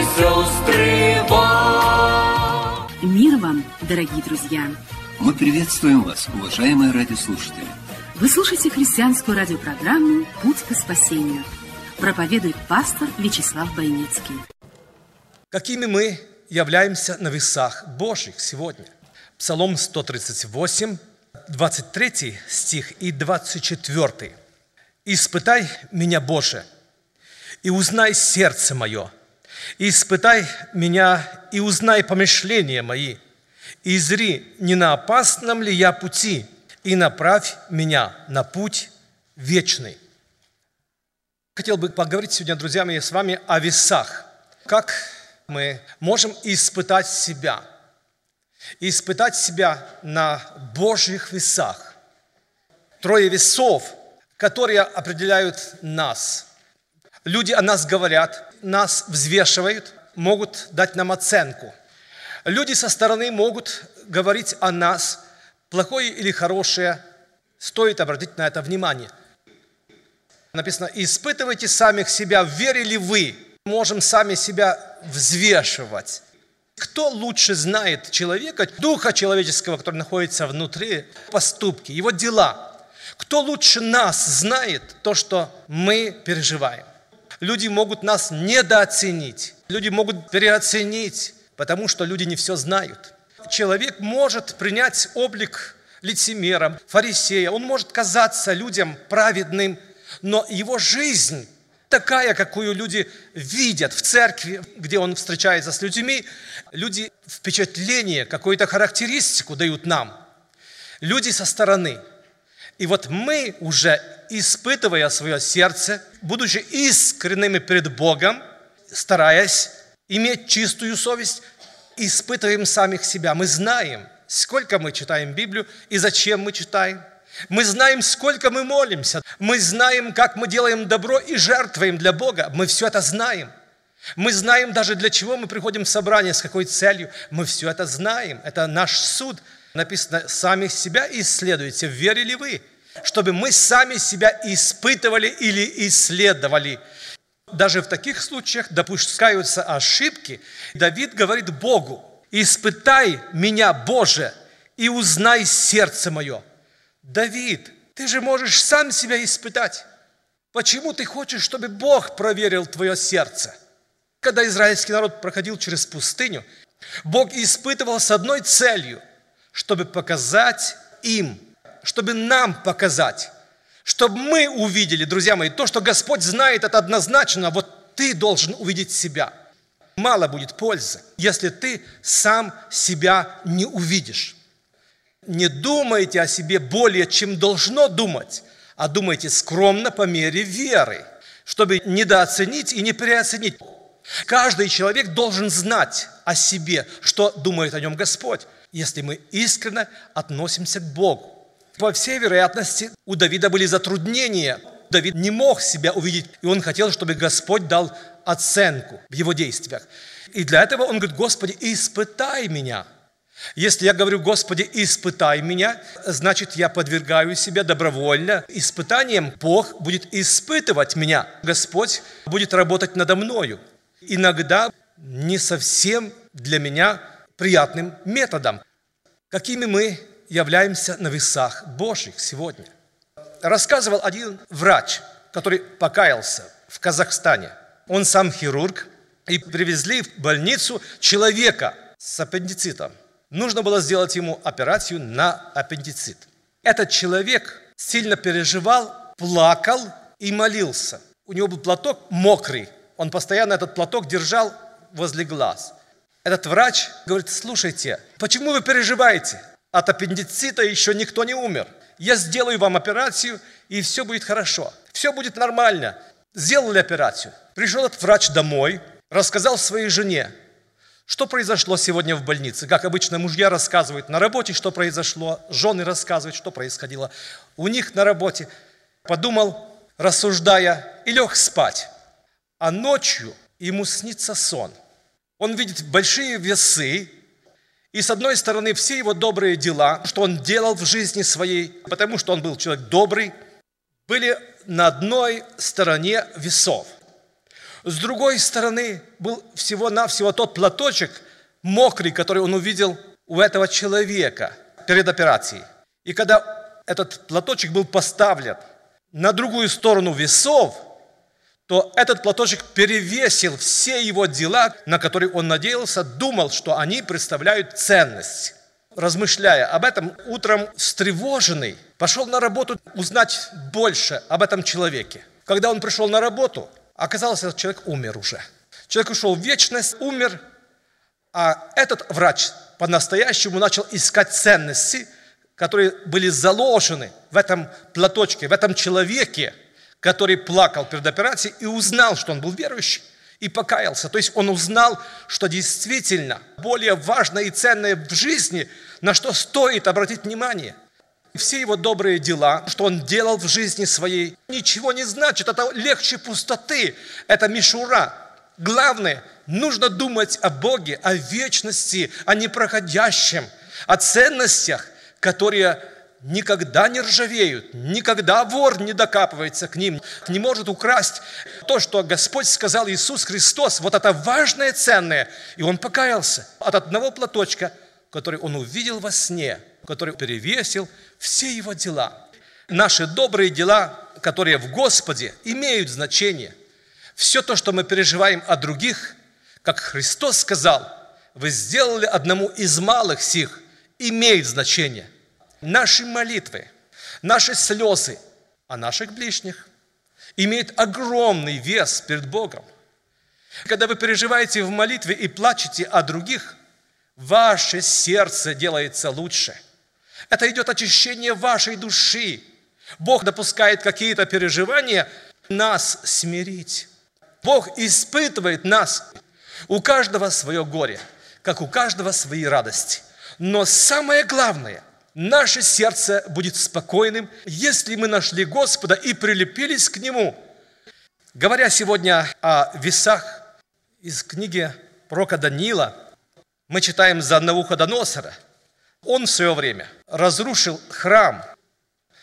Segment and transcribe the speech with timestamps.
[0.00, 2.90] Сестры, вам.
[3.02, 4.66] Мир вам, дорогие друзья!
[5.18, 7.66] Мы приветствуем вас, уважаемые радиослушатели.
[8.14, 11.44] Вы слушаете христианскую радиопрограмму «Путь к спасению».
[11.98, 14.36] Проповедует пастор Вячеслав Бойницкий.
[15.50, 18.86] Какими мы являемся на весах Божьих сегодня?
[19.36, 20.96] Псалом 138,
[21.48, 24.32] 23 стих и 24.
[25.04, 26.64] «Испытай меня, Боже,
[27.62, 29.10] и узнай сердце мое,
[29.78, 33.16] испытай меня, и узнай помышления мои,
[33.82, 36.46] и зри, не на опасном ли я пути,
[36.84, 38.90] и направь меня на путь
[39.36, 39.98] вечный».
[41.54, 44.24] Хотел бы поговорить сегодня, друзья мои, с вами о весах.
[44.66, 44.94] Как
[45.46, 47.62] мы можем испытать себя?
[48.78, 50.40] Испытать себя на
[50.74, 51.96] Божьих весах.
[53.00, 53.94] Трое весов,
[54.36, 56.46] которые определяют нас.
[57.24, 61.74] Люди о нас говорят, нас взвешивают, могут дать нам оценку.
[62.44, 65.24] Люди со стороны могут говорить о нас
[65.68, 67.02] плохое или хорошее.
[67.58, 69.10] Стоит обратить на это внимание.
[70.52, 73.36] Написано, испытывайте самих себя, верили вы.
[73.66, 76.22] Можем сами себя взвешивать.
[76.76, 82.74] Кто лучше знает человека, духа человеческого, который находится внутри, поступки, его дела?
[83.18, 86.86] Кто лучше нас знает то, что мы переживаем?
[87.40, 93.14] Люди могут нас недооценить, люди могут переоценить, потому что люди не все знают.
[93.50, 99.78] Человек может принять облик лицемера, фарисея, он может казаться людям праведным,
[100.20, 101.48] но его жизнь
[101.88, 106.24] такая, какую люди видят в церкви, где он встречается с людьми,
[106.72, 110.16] люди впечатление, какую-то характеристику дают нам.
[111.00, 111.98] Люди со стороны.
[112.80, 118.42] И вот мы уже, испытывая свое сердце, будучи искренними перед Богом,
[118.90, 119.70] стараясь
[120.08, 121.42] иметь чистую совесть,
[121.98, 123.34] испытываем самих себя.
[123.34, 127.02] Мы знаем, сколько мы читаем Библию и зачем мы читаем.
[127.50, 129.20] Мы знаем, сколько мы молимся.
[129.38, 132.50] Мы знаем, как мы делаем добро и жертвуем для Бога.
[132.54, 133.52] Мы все это знаем.
[134.16, 137.10] Мы знаем даже, для чего мы приходим в собрание, с какой целью.
[137.28, 138.40] Мы все это знаем.
[138.42, 139.36] Это наш суд.
[139.74, 142.60] Написано, сами себя исследуйте, верили вы,
[143.02, 146.80] чтобы мы сами себя испытывали или исследовали.
[147.52, 150.40] Даже в таких случаях допускаются ошибки.
[150.74, 154.32] Давид говорит Богу, «Испытай меня, Боже,
[154.76, 156.42] и узнай сердце мое».
[157.02, 159.84] Давид, ты же можешь сам себя испытать.
[160.52, 163.54] Почему ты хочешь, чтобы Бог проверил твое сердце?
[164.20, 166.44] Когда израильский народ проходил через пустыню,
[167.04, 169.02] Бог испытывал с одной целью,
[169.52, 171.38] чтобы показать им,
[171.82, 173.30] чтобы нам показать,
[173.84, 178.92] чтобы мы увидели, друзья мои, то, что Господь знает, это однозначно, вот ты должен увидеть
[178.92, 179.32] себя.
[179.96, 184.36] Мало будет пользы, если ты сам себя не увидишь.
[185.26, 188.42] Не думайте о себе более, чем должно думать,
[188.76, 191.04] а думайте скромно по мере веры,
[191.44, 193.58] чтобы недооценить и не переоценить.
[194.24, 200.80] Каждый человек должен знать о себе, что думает о нем Господь, если мы искренне относимся
[200.80, 201.39] к Богу.
[201.80, 204.60] По всей вероятности, у Давида были затруднения.
[204.90, 207.90] Давид не мог себя увидеть, и он хотел, чтобы Господь дал
[208.26, 209.82] оценку в его действиях.
[210.34, 212.86] И для этого он говорит, Господи, испытай меня–
[213.56, 219.32] если я говорю, Господи, испытай меня, значит, я подвергаю себя добровольно испытаниям.
[219.40, 221.26] Бог будет испытывать меня.
[221.42, 223.58] Господь будет работать надо мною.
[224.02, 227.00] Иногда не совсем для меня
[227.36, 228.60] приятным методом.
[229.30, 229.98] Какими мы
[230.30, 232.66] являемся на весах Божьих сегодня?
[233.42, 237.50] Рассказывал один врач, который покаялся в Казахстане.
[237.86, 238.86] Он сам хирург,
[239.26, 242.90] и привезли в больницу человека с аппендицитом
[243.30, 246.18] нужно было сделать ему операцию на аппендицит.
[246.62, 249.80] Этот человек сильно переживал, плакал
[250.18, 251.00] и молился.
[251.24, 252.68] У него был платок мокрый.
[252.96, 254.52] Он постоянно этот платок держал
[254.92, 255.72] возле глаз.
[256.22, 259.42] Этот врач говорит, слушайте, почему вы переживаете?
[259.72, 261.68] От аппендицита еще никто не умер.
[261.98, 264.72] Я сделаю вам операцию, и все будет хорошо.
[264.92, 265.98] Все будет нормально.
[266.34, 267.32] Сделали операцию.
[267.54, 268.80] Пришел этот врач домой,
[269.10, 270.32] рассказал своей жене.
[271.06, 272.66] Что произошло сегодня в больнице?
[272.66, 277.10] Как обычно, мужья рассказывают на работе, что произошло, жены рассказывают, что происходило
[277.56, 278.48] у них на работе.
[279.02, 279.68] Подумал,
[279.98, 281.88] рассуждая, и лег спать.
[282.58, 284.72] А ночью ему снится сон.
[285.38, 287.10] Он видит большие весы,
[287.92, 292.18] и с одной стороны все его добрые дела, что он делал в жизни своей, потому
[292.18, 293.32] что он был человек добрый,
[294.06, 296.86] были на одной стороне весов.
[297.82, 301.22] С другой стороны был всего-навсего тот платочек
[301.62, 302.96] мокрый, который он увидел
[303.26, 304.52] у этого человека
[304.86, 305.62] перед операцией.
[306.04, 308.56] И когда этот платочек был поставлен
[309.12, 310.76] на другую сторону весов,
[311.70, 317.78] то этот платочек перевесил все его дела, на которые он надеялся, думал, что они представляют
[317.78, 318.56] ценность.
[318.96, 325.24] Размышляя об этом, утром встревоженный, пошел на работу узнать больше об этом человеке.
[325.44, 328.42] Когда он пришел на работу, оказалось, этот человек умер уже.
[328.88, 330.40] Человек ушел в вечность, умер,
[331.32, 332.48] а этот врач
[332.80, 335.06] по-настоящему начал искать ценности,
[335.54, 339.54] которые были заложены в этом платочке, в этом человеке,
[340.00, 343.02] который плакал перед операцией и узнал, что он был верующий
[343.38, 344.08] и покаялся.
[344.08, 348.68] То есть он узнал, что действительно более важное и ценное в жизни,
[349.00, 350.74] на что стоит обратить внимание.
[351.34, 355.48] Все его добрые дела, что он делал в жизни своей, ничего не значит.
[355.48, 356.96] Это легче пустоты.
[357.28, 358.14] Это мишура.
[358.58, 363.46] Главное, нужно думать о Боге, о вечности, о непроходящем,
[363.86, 364.86] о ценностях,
[365.20, 365.82] которые
[366.22, 371.22] никогда не ржавеют, никогда вор не докапывается к ним, не может украсть
[371.66, 373.80] то, что Господь сказал Иисус Христос.
[373.80, 375.28] Вот это важное, ценное.
[375.56, 377.72] И он покаялся от одного платочка,
[378.10, 380.88] который он увидел во сне, который перевесил
[381.18, 382.28] все его дела.
[382.68, 386.54] Наши добрые дела, которые в Господе, имеют значение.
[387.14, 389.16] Все то, что мы переживаем о других,
[389.62, 390.86] как Христос сказал,
[391.34, 393.60] вы сделали одному из малых сих,
[393.98, 395.08] имеет значение–
[395.60, 396.68] наши молитвы,
[397.22, 398.18] наши слезы
[398.68, 399.68] о наших ближних
[400.36, 402.64] имеют огромный вес перед Богом.
[403.64, 406.56] Когда вы переживаете в молитве и плачете о других,
[407.16, 409.60] ваше сердце делается лучше.
[410.28, 412.42] Это идет очищение вашей души.
[412.98, 415.08] Бог допускает какие-то переживания
[415.48, 416.88] нас смирить.
[417.42, 419.12] Бог испытывает нас.
[419.68, 421.00] У каждого свое горе,
[421.42, 423.02] как у каждого свои радости.
[423.38, 424.82] Но самое главное–
[425.14, 430.36] наше сердце будет спокойным, если мы нашли Господа и прилепились к Нему.
[431.34, 433.24] Говоря сегодня о весах
[434.00, 434.72] из книги
[435.08, 435.94] пророка Даниила,
[436.68, 438.34] мы читаем за Навуходоносора.
[439.04, 441.44] Он в свое время разрушил храм.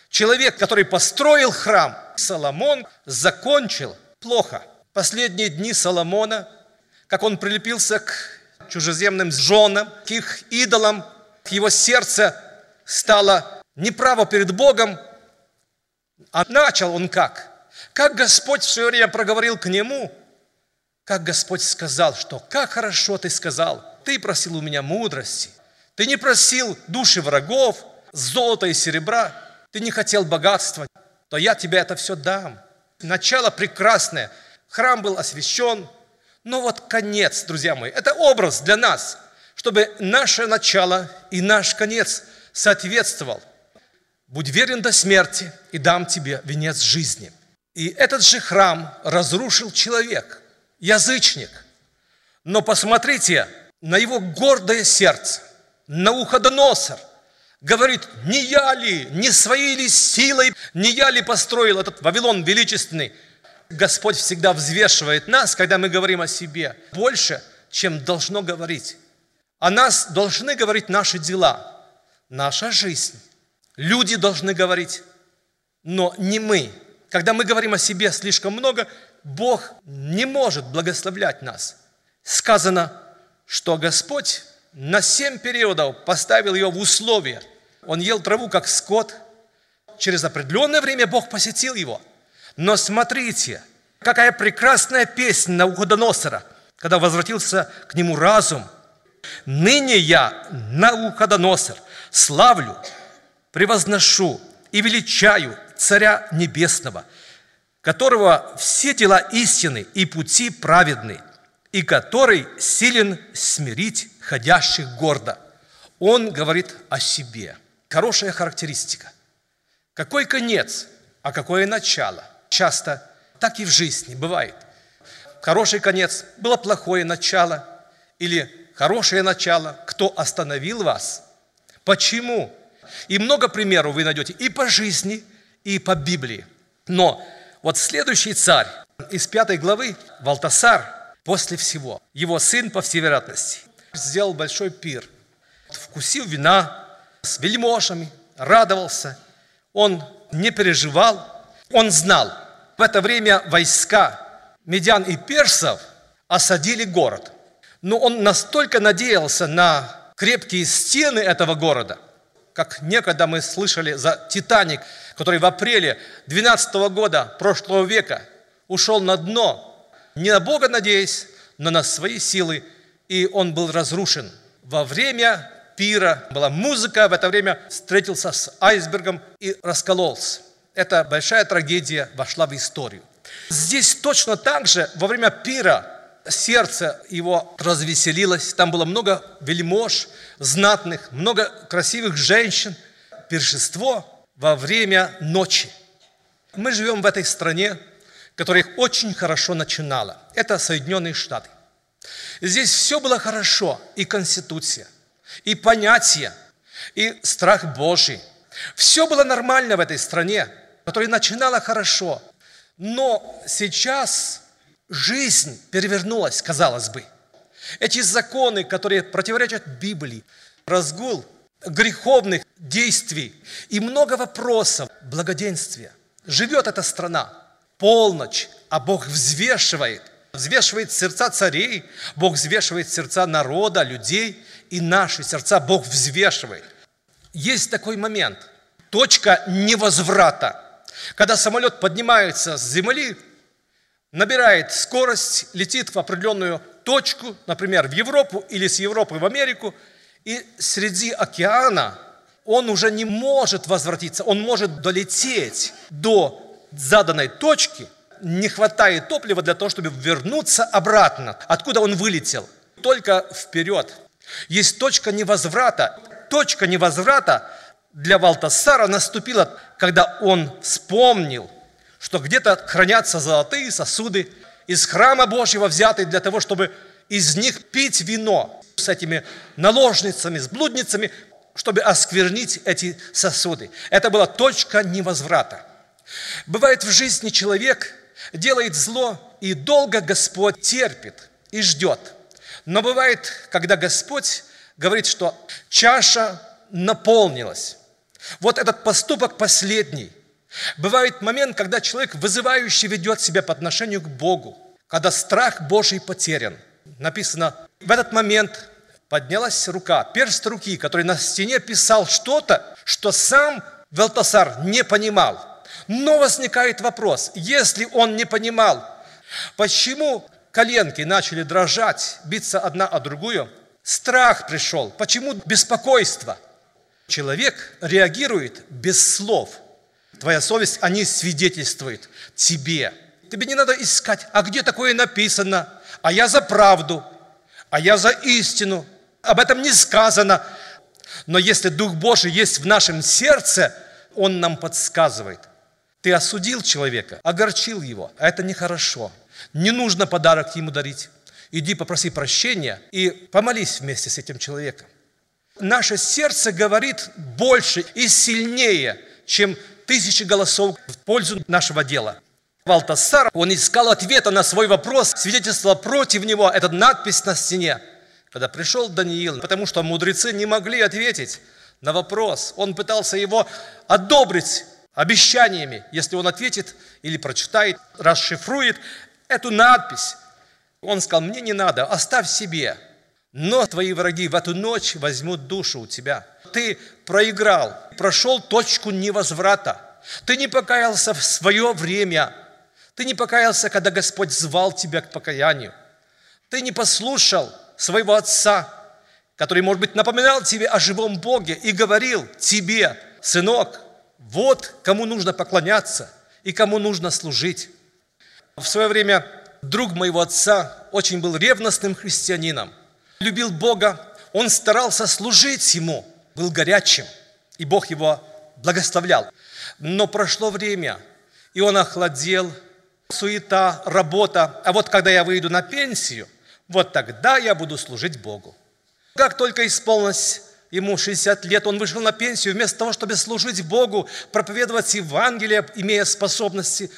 [0.09, 4.61] Человек, который построил храм, Соломон, закончил плохо.
[4.93, 6.47] Последние дни Соломона,
[7.07, 8.13] как он прилепился к
[8.69, 11.05] чужеземным женам, к их идолам,
[11.43, 12.33] к его сердцу
[12.87, 14.97] стало неправо перед Богом,
[16.31, 17.51] а начал он как?
[17.93, 20.11] Как Господь в свое время проговорил к нему,
[21.03, 25.49] как Господь сказал, что как хорошо ты сказал, ты просил у меня мудрости,
[25.95, 29.33] ты не просил души врагов, золота и серебра,
[29.71, 30.87] ты не хотел богатства,
[31.29, 32.59] то я тебе это все дам.
[33.01, 34.31] Начало прекрасное,
[34.69, 35.87] храм был освящен,
[36.45, 39.17] но вот конец, друзья мои, это образ для нас,
[39.55, 42.23] чтобы наше начало и наш конец–
[42.57, 43.41] соответствовал.
[44.27, 47.31] Будь верен до смерти, и дам тебе венец жизни.
[47.75, 50.41] И этот же храм разрушил человек,
[50.79, 51.51] язычник.
[52.43, 53.47] Но посмотрите
[53.81, 55.41] на его гордое сердце,
[55.85, 56.97] на уходоносор.
[57.61, 63.13] Говорит, не я ли, не своей ли силой, не я ли построил этот Вавилон величественный.
[63.69, 68.97] Господь всегда взвешивает нас, когда мы говорим о себе, больше, чем должно говорить.
[69.59, 71.75] О нас должны говорить наши дела–
[72.29, 73.19] наша жизнь.
[73.75, 75.03] Люди должны говорить,
[75.83, 76.71] но не мы.
[77.09, 78.87] Когда мы говорим о себе слишком много,
[79.23, 81.77] Бог не может благословлять нас.
[82.23, 82.91] Сказано,
[83.45, 84.43] что Господь
[84.73, 87.41] на семь периодов поставил ее в условия.
[87.85, 89.15] Он ел траву, как скот.
[89.97, 92.01] Через определенное время Бог посетил его.
[92.57, 93.61] Но смотрите,
[93.99, 96.43] какая прекрасная песня Науходоносора,
[96.75, 98.67] когда возвратился к нему разум.
[99.45, 101.77] «Ныне я, Науходоносор,
[102.11, 102.77] славлю,
[103.51, 104.39] превозношу
[104.71, 107.05] и величаю Царя Небесного,
[107.81, 111.21] которого все дела истины и пути праведны,
[111.71, 115.39] и который силен смирить ходящих гордо.
[115.99, 117.57] Он говорит о себе.
[117.89, 119.11] Хорошая характеристика.
[119.93, 120.87] Какой конец,
[121.21, 122.23] а какое начало?
[122.49, 123.09] Часто
[123.39, 124.55] так и в жизни бывает.
[125.41, 127.67] Хороший конец, было плохое начало,
[128.19, 131.23] или хорошее начало, кто остановил вас–
[131.87, 132.53] Почему?
[133.07, 135.23] И много примеров вы найдете и по жизни,
[135.63, 136.45] и по Библии.
[136.85, 137.25] Но
[137.63, 138.67] Вот следующий царь
[139.09, 140.85] из пятой главы, Валтасар,
[141.23, 143.61] после всего, его сын, по всей вероятности,
[143.93, 145.07] сделал большой пир.
[145.69, 146.85] Вкусил вина
[147.21, 149.17] с вельможами, радовался.
[149.71, 150.03] Он
[150.33, 151.25] не переживал,
[151.71, 152.33] он знал.
[152.77, 154.19] В это время войска
[154.65, 155.79] медян и персов
[156.27, 157.31] осадили город.
[157.81, 161.99] Но он настолько надеялся на крепкие стены этого города,
[162.53, 164.81] как некогда мы слышали за «Титаник»,
[165.15, 168.23] который в апреле 12 года прошлого века
[168.67, 172.63] ушел на дно, не на Бога надеясь, но на свои силы,
[173.07, 174.29] и он был разрушен.
[174.63, 180.41] Во время пира была музыка, в это время встретился с айсбергом и раскололся.
[180.73, 183.03] Эта большая трагедия вошла в историю.
[183.49, 185.96] Здесь точно так же во время пира
[186.29, 190.07] сердце его развеселилось, там было много вельмож,
[190.39, 192.75] знатных, много красивых женщин,
[193.29, 194.05] пиршество
[194.35, 195.69] во время ночи.
[196.55, 197.77] Мы живем в этой стране,
[198.35, 200.17] которая очень хорошо начинала.
[200.35, 201.49] Это Соединенные Штаты.
[202.41, 204.87] Здесь все было хорошо, и Конституция,
[205.43, 206.33] и понятия,
[206.95, 208.21] и страх Божий.
[208.75, 210.47] Все было нормально в этой стране,
[210.85, 212.21] которая начинала хорошо.
[212.77, 214.43] Но сейчас
[214.89, 217.03] Жизнь перевернулась, казалось бы.
[217.79, 220.23] Эти законы, которые противоречат Библии,
[220.65, 221.25] разгул
[221.65, 223.33] греховных действий
[223.69, 225.91] и много вопросов благоденствия.
[226.25, 227.33] Живет эта страна.
[227.77, 230.01] Полночь, а Бог взвешивает.
[230.33, 231.83] Взвешивает сердца царей,
[232.15, 236.63] Бог взвешивает сердца народа, людей, и наши сердца Бог взвешивает.
[237.33, 238.37] Есть такой момент,
[238.89, 240.63] точка невозврата.
[241.15, 243.15] Когда самолет поднимается с земли,
[244.17, 249.75] набирает скорость, летит в определенную точку, например, в Европу или с Европы в Америку,
[250.25, 251.99] и среди океана
[252.43, 257.87] он уже не может возвратиться, он может долететь до заданной точки,
[258.21, 262.49] не хватает топлива для того, чтобы вернуться обратно, откуда он вылетел,
[262.81, 263.93] только вперед.
[264.49, 265.99] Есть точка невозврата.
[266.31, 267.49] Точка невозврата
[267.93, 271.51] для Валтасара наступила, когда он вспомнил–
[271.99, 274.31] что где-то хранятся золотые сосуды
[274.67, 276.71] из храма Божьего, взятые для того, чтобы
[277.09, 279.23] из них пить вино с этими
[279.55, 281.11] наложницами, с блудницами,
[281.55, 283.71] чтобы осквернить эти сосуды.
[283.89, 285.65] Это была точка невозврата.
[286.45, 287.93] Бывает в жизни человек
[288.33, 291.99] делает зло, и долго Господь терпит и ждет.
[292.65, 294.43] Но бывает, когда Господь
[294.77, 295.35] говорит, что
[295.69, 297.77] чаша наполнилась.
[298.39, 300.11] Вот этот поступок последний,
[300.77, 306.57] Бывает момент, когда человек вызывающе ведет себя по отношению к Богу, когда страх Божий потерян.
[306.99, 308.69] Написано, в этот момент
[309.09, 315.63] поднялась рука, перст руки, который на стене писал что-то, что сам Велтасар не понимал.
[315.87, 318.85] Но возникает вопрос, если он не понимал,
[319.57, 323.49] почему коленки начали дрожать, биться одна о другую,
[323.83, 326.37] страх пришел, почему беспокойство?
[327.07, 329.49] Человек реагирует без слов–
[330.19, 332.93] Твоя совесть, они свидетельствуют тебе.
[333.29, 335.67] Тебе не надо искать, а где такое написано?
[336.01, 337.03] А я за правду,
[337.69, 338.85] а я за истину.
[339.21, 340.43] Об этом не сказано.
[341.25, 343.75] Но если Дух Божий есть в нашем сердце,
[344.15, 345.41] Он нам подсказывает.
[346.01, 349.11] Ты осудил человека, огорчил его, а это нехорошо.
[349.53, 351.09] Не нужно подарок ему дарить.
[351.51, 354.87] Иди попроси прощения и помолись вместе с этим человеком.
[355.59, 359.57] Наше сердце говорит больше и сильнее, чем
[359.87, 362.19] тысячи голосов в пользу нашего дела.
[362.65, 367.81] Валтасар, он искал ответа на свой вопрос, свидетельство против него, это надпись на стене.
[368.29, 371.39] Когда пришел Даниил, потому что мудрецы не могли ответить
[371.81, 373.47] на вопрос, он пытался его
[373.87, 378.77] одобрить обещаниями, если он ответит или прочитает, расшифрует
[379.29, 380.17] эту надпись.
[380.81, 382.77] Он сказал, мне не надо, оставь себе.
[383.31, 386.25] Но твои враги в эту ночь возьмут душу у тебя.
[386.51, 389.81] Ты проиграл, прошел точку невозврата.
[390.25, 392.33] Ты не покаялся в свое время.
[392.95, 395.73] Ты не покаялся, когда Господь звал тебя к покаянию.
[396.49, 398.73] Ты не послушал своего отца,
[399.35, 403.79] который, может быть, напоминал тебе о живом Боге и говорил тебе, сынок,
[404.17, 406.09] вот кому нужно поклоняться
[406.43, 407.69] и кому нужно служить.
[408.55, 409.25] В свое время
[409.61, 412.73] друг моего отца очень был ревностным христианином,
[413.19, 414.01] любил Бога,
[414.33, 416.05] он старался служить Ему,
[416.37, 417.05] был горячим,
[417.57, 418.23] и Бог его
[418.57, 419.29] благословлял.
[419.79, 420.99] Но прошло время,
[421.53, 422.53] и он охладел,
[423.09, 424.61] суета, работа.
[424.63, 426.27] А вот когда я выйду на пенсию,
[426.67, 428.55] вот тогда я буду служить Богу.
[429.15, 434.07] Как только исполнилось ему 60 лет, он вышел на пенсию, вместо того, чтобы служить Богу,
[434.31, 436.91] проповедовать Евангелие, имея способности,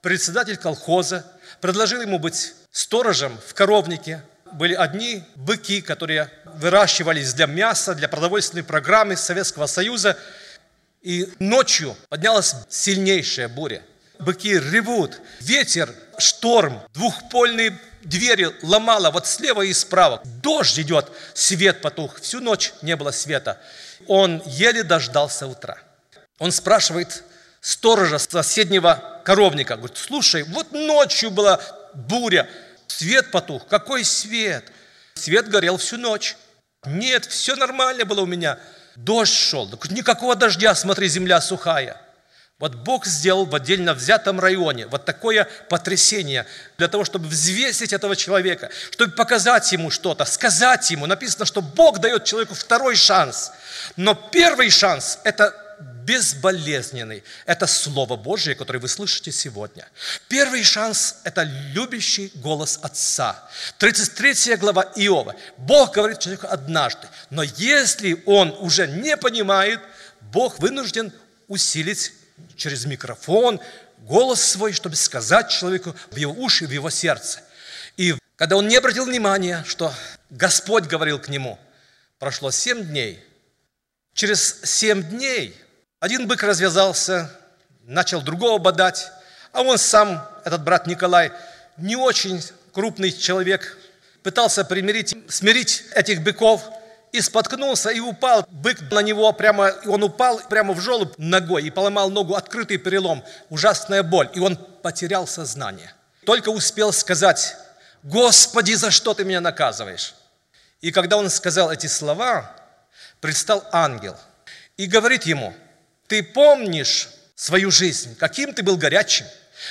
[0.00, 1.26] председатель колхоза
[1.60, 4.22] предложил ему быть сторожем в коровнике.
[4.56, 10.16] Были одни быки, которые выращивались для мяса, для продовольственной программы Советского Союза.
[11.02, 13.82] И ночью поднялась сильнейшая буря.
[14.18, 20.22] Быки ревут, ветер, шторм, двухпольные двери ломало вот слева и справа.
[20.42, 22.18] Дождь идет, свет потух.
[22.20, 23.60] Всю ночь не было света.
[24.06, 25.76] Он еле дождался утра.
[26.38, 27.24] Он спрашивает
[27.60, 29.76] сторожа соседнего коровника.
[29.76, 31.60] Говорит, слушай, вот ночью была
[31.92, 32.48] буря,
[32.86, 33.66] свет потух.
[33.66, 34.72] Какой свет?
[35.14, 36.36] Свет горел всю ночь.
[36.84, 38.58] Нет, все нормально было у меня.
[38.96, 39.68] Дождь шел.
[39.90, 42.00] Никакого дождя, смотри, земля сухая.
[42.58, 46.46] Вот Бог сделал в отдельно взятом районе вот такое потрясение
[46.78, 51.04] для того, чтобы взвесить этого человека, чтобы показать ему что-то, сказать ему.
[51.04, 53.52] Написано, что Бог дает человеку второй шанс.
[53.96, 55.54] Но первый шанс– это
[56.06, 57.24] безболезненный.
[57.44, 59.88] Это Слово Божье, которое вы слышите сегодня.
[60.28, 61.42] Первый шанс– это
[61.74, 63.48] любящий голос Отца.
[63.78, 65.34] 33 глава Иова.
[65.56, 69.80] Бог говорит человеку однажды, но если он уже не понимает,
[70.32, 71.12] Бог вынужден
[71.48, 72.12] усилить
[72.56, 73.60] через микрофон
[73.98, 77.40] голос свой, чтобы сказать человеку в его уши, в его сердце.
[77.96, 79.92] И когда он не обратил внимания, что
[80.30, 81.58] Господь говорил к нему,
[82.18, 83.22] прошло семь дней.
[84.14, 85.54] Через семь дней
[86.06, 87.28] один бык развязался,
[87.82, 89.10] начал другого бодать,
[89.52, 91.32] а он сам, этот брат Николай,
[91.76, 92.40] не очень
[92.72, 93.76] крупный человек,
[94.22, 96.62] пытался примирить, смирить этих быков–
[97.16, 98.44] и споткнулся, и упал.
[98.50, 103.24] Бык на него прямо, он упал прямо в желоб ногой и поломал ногу, открытый перелом,
[103.48, 104.28] ужасная боль.
[104.34, 105.94] И он потерял сознание.
[106.26, 107.56] Только успел сказать,
[108.02, 110.14] Господи, за что ты меня наказываешь?
[110.82, 112.54] И когда он сказал эти слова,
[113.20, 114.16] предстал ангел
[114.76, 115.54] и говорит ему,
[116.08, 119.26] ты помнишь свою жизнь, каким ты был горячим,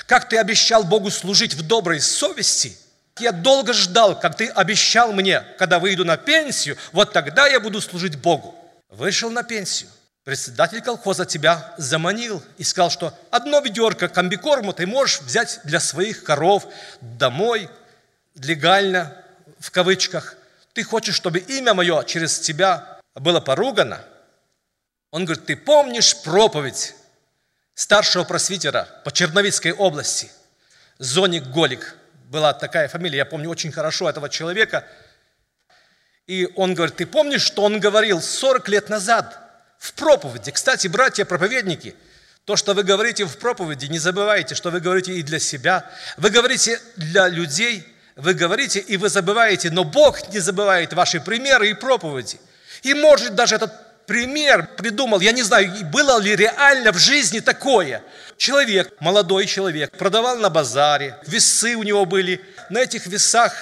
[0.08, 2.78] как ты обещал Богу служить в доброй совести–
[3.20, 7.80] я долго ждал, как ты обещал мне, когда выйду на пенсию, вот тогда я буду
[7.80, 8.56] служить Богу.
[8.90, 9.90] Вышел на пенсию.
[10.26, 16.24] Председатель колхоза тебя заманил и сказал, что одно ведерко комбикорму ты можешь взять для своих
[16.24, 16.68] коров
[17.00, 17.70] домой,
[18.36, 19.16] легально,
[19.60, 20.36] в кавычках.
[20.74, 24.02] Ты хочешь, чтобы имя мое через тебя было поругано?
[25.16, 26.94] Он говорит, ты помнишь проповедь
[27.74, 30.30] старшего просвитера по Черновицкой области,
[31.00, 31.96] Зоник Голик–
[32.30, 34.86] была такая фамилия, я помню очень хорошо этого человека.
[36.28, 39.40] И он говорит, ты помнишь, что он говорил 40 лет назад
[39.78, 40.52] в проповеди?
[40.52, 41.96] Кстати, братья-проповедники,
[42.44, 46.30] то, что вы говорите в проповеди, не забывайте, что вы говорите и для себя, вы
[46.30, 51.74] говорите для людей, вы говорите и вы забываете, но Бог не забывает ваши примеры и
[51.74, 52.38] проповеди.
[52.82, 58.04] И может даже этот пример придумал, я не знаю, было ли реально в жизни такое.
[58.38, 62.42] Человек, молодой человек, продавал на базаре, весы у него были.
[62.70, 63.54] На этих весах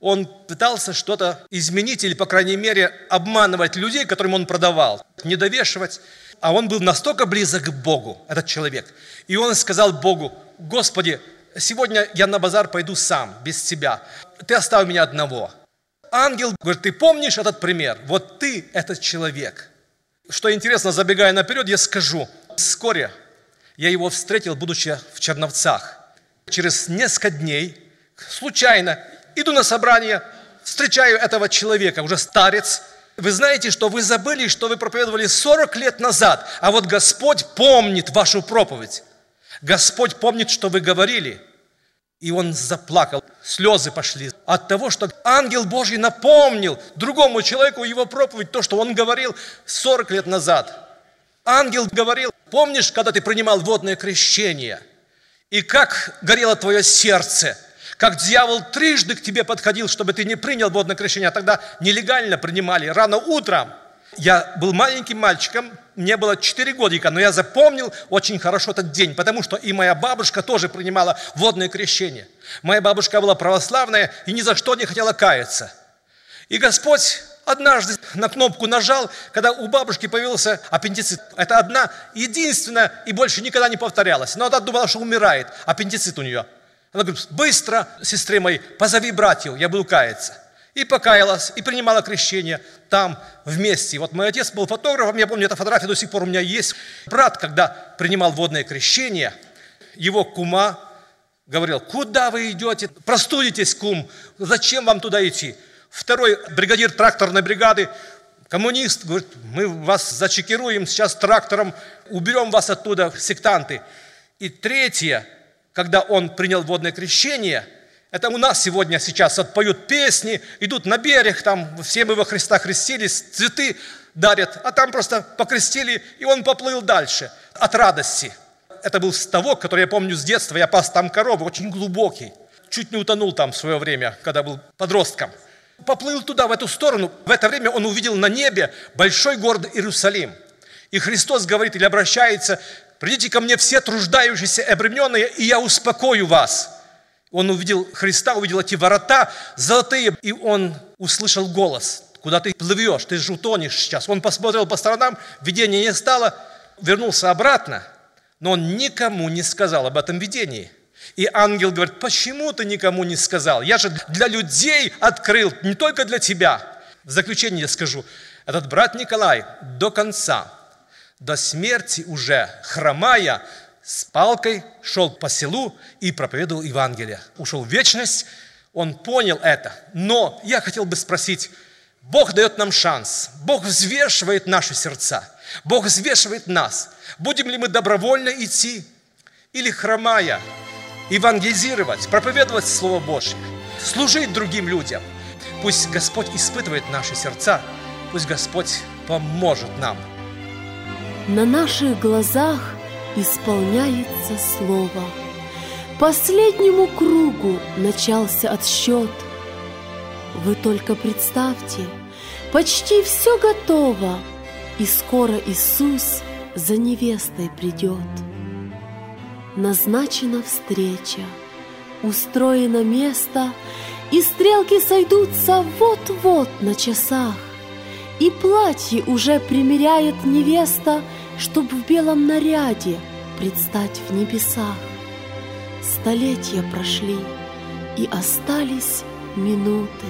[0.00, 6.00] он пытался что-то изменить или, по крайней мере, обманывать людей, которым он продавал, не довешивать.
[6.40, 8.86] А он был настолько близок к Богу, этот человек.
[9.26, 11.20] И он сказал Богу, Господи,
[11.56, 14.02] сегодня я на базар пойду сам, без тебя.
[14.46, 15.50] Ты оставь меня одного.
[16.12, 17.98] Ангел говорит, ты помнишь этот пример?
[18.06, 19.70] Вот ты этот человек–
[20.28, 23.10] что интересно, забегая наперед, я скажу, вскоре
[23.76, 25.98] я его встретил, будучи в Черновцах.
[26.48, 27.76] Через несколько дней,
[28.16, 28.98] случайно,
[29.34, 30.22] иду на собрание,
[30.62, 32.82] встречаю этого человека, уже старец.
[33.16, 38.10] Вы знаете, что вы забыли, что вы проповедовали 40 лет назад, а вот Господь помнит
[38.10, 39.02] вашу проповедь.
[39.62, 41.40] Господь помнит, что вы говорили.
[42.20, 48.50] И он заплакал, слезы пошли от того, что ангел Божий напомнил другому человеку его проповедь,
[48.50, 50.88] то, что он говорил 40 лет назад.
[51.44, 54.80] Ангел говорил, помнишь, когда ты принимал водное крещение,
[55.50, 57.56] и как горело твое сердце,
[57.98, 62.38] как дьявол трижды к тебе подходил, чтобы ты не принял водное крещение, а тогда нелегально
[62.38, 63.72] принимали, рано утром–
[64.16, 69.14] я был маленьким мальчиком, мне было 4 годика, но я запомнил очень хорошо этот день,
[69.14, 72.28] потому что и моя бабушка тоже принимала водное крещение.
[72.62, 75.72] Моя бабушка была православная и ни за что не хотела каяться.
[76.48, 81.20] И Господь однажды на кнопку нажал, когда у бабушки появился аппендицит.
[81.36, 84.36] Это одна, единственная, и больше никогда не повторялось.
[84.36, 86.46] Но она думала, что умирает, аппендицит у нее.
[86.92, 90.45] Она говорит, быстро, сестре моей, позови братьев, я буду каяться
[90.76, 92.60] и покаялась, и принимала крещение
[92.90, 93.98] там вместе.
[93.98, 96.74] Вот мой отец был фотографом, я помню, эта фотография до сих пор у меня есть.
[97.06, 99.32] Брат, когда принимал водное крещение,
[99.94, 100.78] его кума
[101.46, 102.88] говорил, куда вы идете?
[103.06, 105.56] Простудитесь, кум, зачем вам туда идти?
[105.88, 107.88] Второй бригадир тракторной бригады,
[108.48, 111.74] коммунист, говорит, мы вас зачекируем сейчас трактором,
[112.10, 113.80] уберем вас оттуда, сектанты.
[114.38, 115.26] И третья,
[115.72, 117.66] когда он принял водное крещение,
[118.16, 122.58] это у нас сегодня сейчас отпоют песни, идут на берег, там все мы во Христа
[122.58, 123.76] крестились, цветы
[124.14, 128.32] дарят, а там просто покрестили, и он поплыл дальше от радости.
[128.82, 132.32] Это был ставок, который я помню с детства, я пас там коровы, очень глубокий.
[132.70, 135.30] Чуть не утонул там в свое время, когда был подростком.
[135.84, 137.12] Поплыл туда, в эту сторону.
[137.26, 140.32] В это время он увидел на небе большой город Иерусалим.
[140.90, 142.58] И Христос говорит или обращается,
[142.98, 146.75] придите ко мне все труждающиеся и обремененные, и я успокою вас.
[147.30, 153.18] Он увидел Христа, увидел эти ворота золотые, и он услышал голос, куда ты плывешь, ты
[153.18, 154.08] же утонешь сейчас.
[154.08, 156.34] Он посмотрел по сторонам, видения не стало,
[156.80, 157.82] вернулся обратно,
[158.40, 160.70] но он никому не сказал об этом видении.
[161.16, 163.62] И ангел говорит, почему ты никому не сказал?
[163.62, 166.60] Я же для людей открыл, не только для тебя.
[167.04, 168.04] В заключение я скажу,
[168.44, 169.44] этот брат Николай
[169.78, 170.52] до конца,
[171.20, 173.42] до смерти уже, хромая,
[173.86, 177.20] с палкой шел по селу и проповедовал Евангелие.
[177.36, 178.26] Ушел в вечность,
[178.72, 179.72] он понял это.
[179.94, 181.52] Но я хотел бы спросить,
[182.02, 186.90] Бог дает нам шанс, Бог взвешивает наши сердца, Бог взвешивает нас.
[187.18, 188.84] Будем ли мы добровольно идти
[189.52, 190.40] или хромая,
[191.08, 193.36] евангелизировать, проповедовать Слово Божье,
[193.80, 195.02] служить другим людям.
[195.62, 197.62] Пусть Господь испытывает наши сердца,
[198.10, 199.96] пусть Господь поможет нам.
[201.28, 202.75] На наших глазах
[203.16, 205.04] исполняется Слово.
[205.98, 209.10] Последнему кругу начался отсчет.
[210.44, 211.82] Вы только представьте,
[212.52, 214.18] почти все готово,
[214.78, 216.22] и скоро Иисус
[216.54, 217.96] за невестой придет.
[219.56, 221.22] Назначена встреча,
[222.02, 223.52] устроено место,
[224.12, 227.34] И стрелки сойдутся вот-вот на часах,
[228.20, 231.02] И платье уже примеряет невеста,
[231.38, 232.98] Чтоб в белом наряде
[233.38, 234.76] предстать в небесах.
[235.82, 237.18] Столетия прошли,
[237.96, 239.04] и остались
[239.36, 240.06] минуты.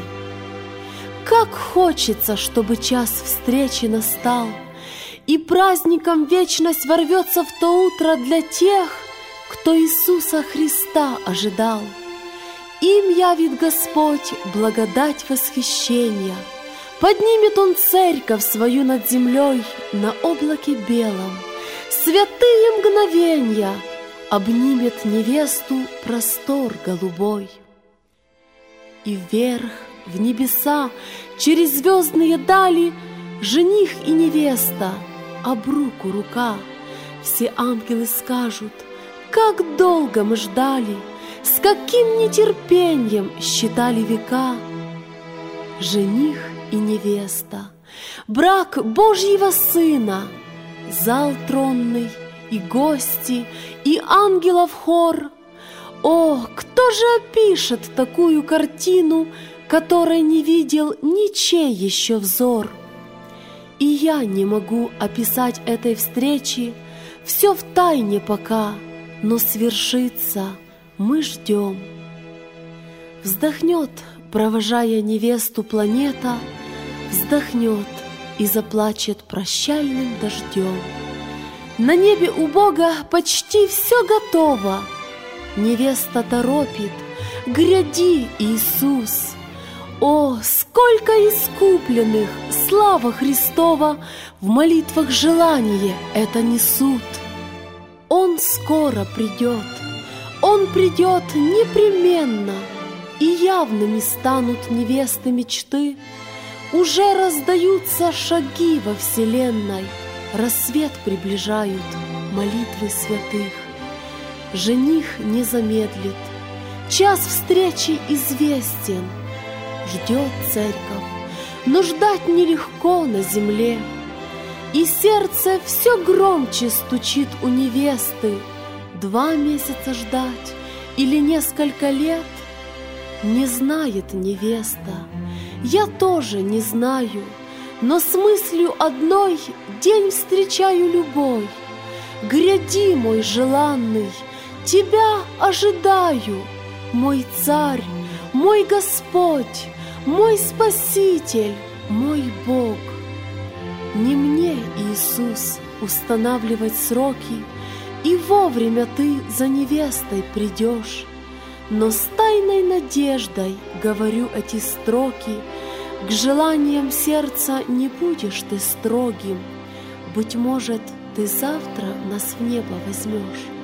[1.25, 4.47] Как хочется, чтобы час встречи настал,
[5.27, 8.89] И праздником вечность ворвется в то утро для тех,
[9.51, 11.83] кто Иисуса Христа ожидал.
[12.81, 16.37] Им явит Господь благодать восхищения,
[17.01, 21.39] Поднимет Он церковь свою над землей на облаке белом,
[21.91, 23.73] Святые мгновенья
[24.31, 27.51] обнимет невесту простор голубой.
[29.05, 29.73] И вверх,
[30.07, 30.91] в небеса,
[31.39, 32.93] через звездные дали
[33.41, 34.93] Жених и невеста,
[35.45, 36.57] об руку рука,
[37.23, 38.73] Все ангелы скажут—
[39.37, 40.97] как долго мы ждали,
[41.43, 44.57] с каким нетерпением считали века.
[45.79, 46.39] Жених
[46.71, 47.71] и невеста,
[48.29, 50.23] брак Божьего Сына,
[50.91, 52.11] зал тронный
[52.51, 53.47] и гости,
[53.85, 55.31] и ангелов хор.
[56.03, 59.27] О, кто же опишет такую картину,
[59.69, 62.71] которой не видел ничей еще взор?
[63.79, 66.73] И я не могу описать этой встречи,
[67.25, 68.75] все в тайне пока—
[69.23, 70.57] но свершится
[70.99, 71.79] мы ждем.
[73.23, 73.91] Вздохнет,
[74.31, 76.37] провожая невесту планета,
[77.11, 77.87] Вздохнет
[78.39, 80.79] и заплачет прощальным дождем.
[81.79, 84.81] На небе у Бога почти все готово,
[85.57, 86.93] Невеста торопит,
[87.47, 89.35] гряди, Иисус.
[90.01, 92.29] О, сколько искупленных,
[92.69, 93.99] слава Христова,
[94.41, 97.03] В молитвах желание это несут—
[98.09, 99.67] он скоро придет,
[100.41, 102.55] Он придет непременно,
[103.19, 105.97] И явными станут невесты мечты.
[106.73, 109.85] Уже раздаются шаги во вселенной,
[110.33, 111.83] Рассвет приближают
[112.33, 113.53] молитвы святых.
[114.53, 116.17] Жених не замедлит,
[116.91, 119.09] час встречи известен,
[119.89, 121.11] Ждет церковь,
[121.65, 123.79] но ждать нелегко на земле—
[124.77, 128.35] и сердце все громче стучит у невесты.
[129.01, 130.55] Два месяца ждать
[130.99, 132.27] или несколько лет
[133.23, 134.95] Не знает невеста,
[135.67, 137.25] я тоже не знаю,
[137.83, 139.39] Но с мыслью одной
[139.83, 141.49] день встречаю любой.
[142.23, 144.11] Гряди, мой желанный,
[144.65, 146.43] тебя ожидаю,
[146.93, 147.83] Мой царь,
[148.33, 149.69] мой Господь,
[150.07, 151.55] мой Спаситель,
[151.91, 152.79] мой Бог.
[153.97, 157.45] Не мне, Иисус, устанавливать сроки,
[158.05, 161.07] И вовремя ты за невестой придешь.
[161.71, 165.41] Но с тайной надеждой говорю эти строки,
[166.09, 169.39] К желаниям сердца не будешь ты строгим,
[170.15, 170.83] Быть может,
[171.17, 173.56] ты завтра нас в небо возьмешь.